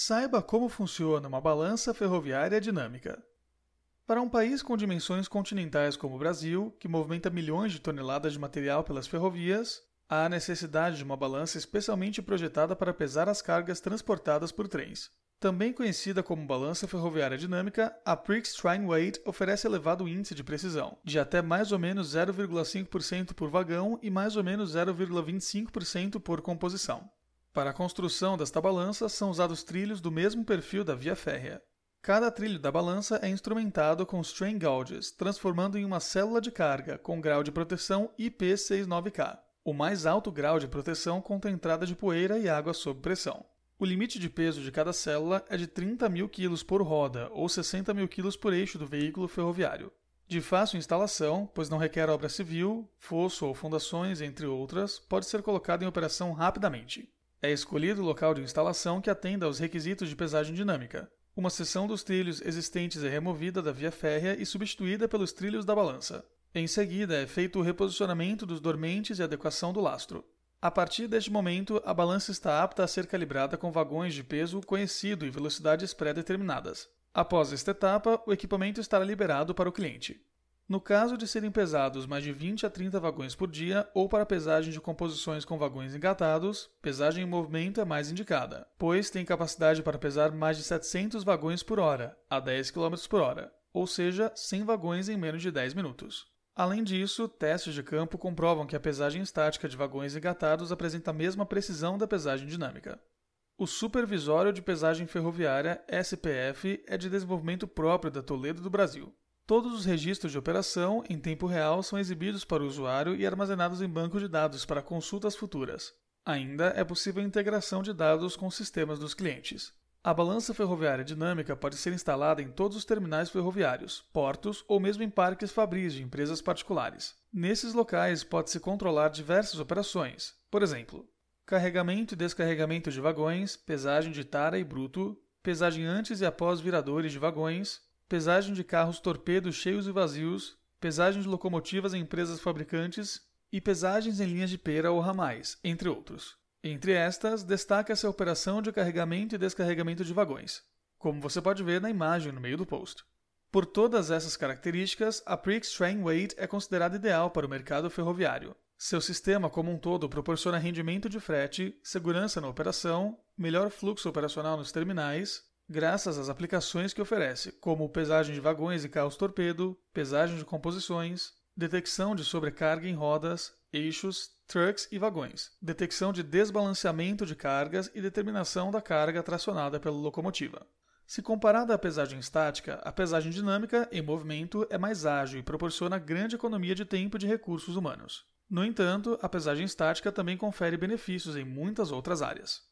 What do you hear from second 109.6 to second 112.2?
os registros de operação, em tempo real, são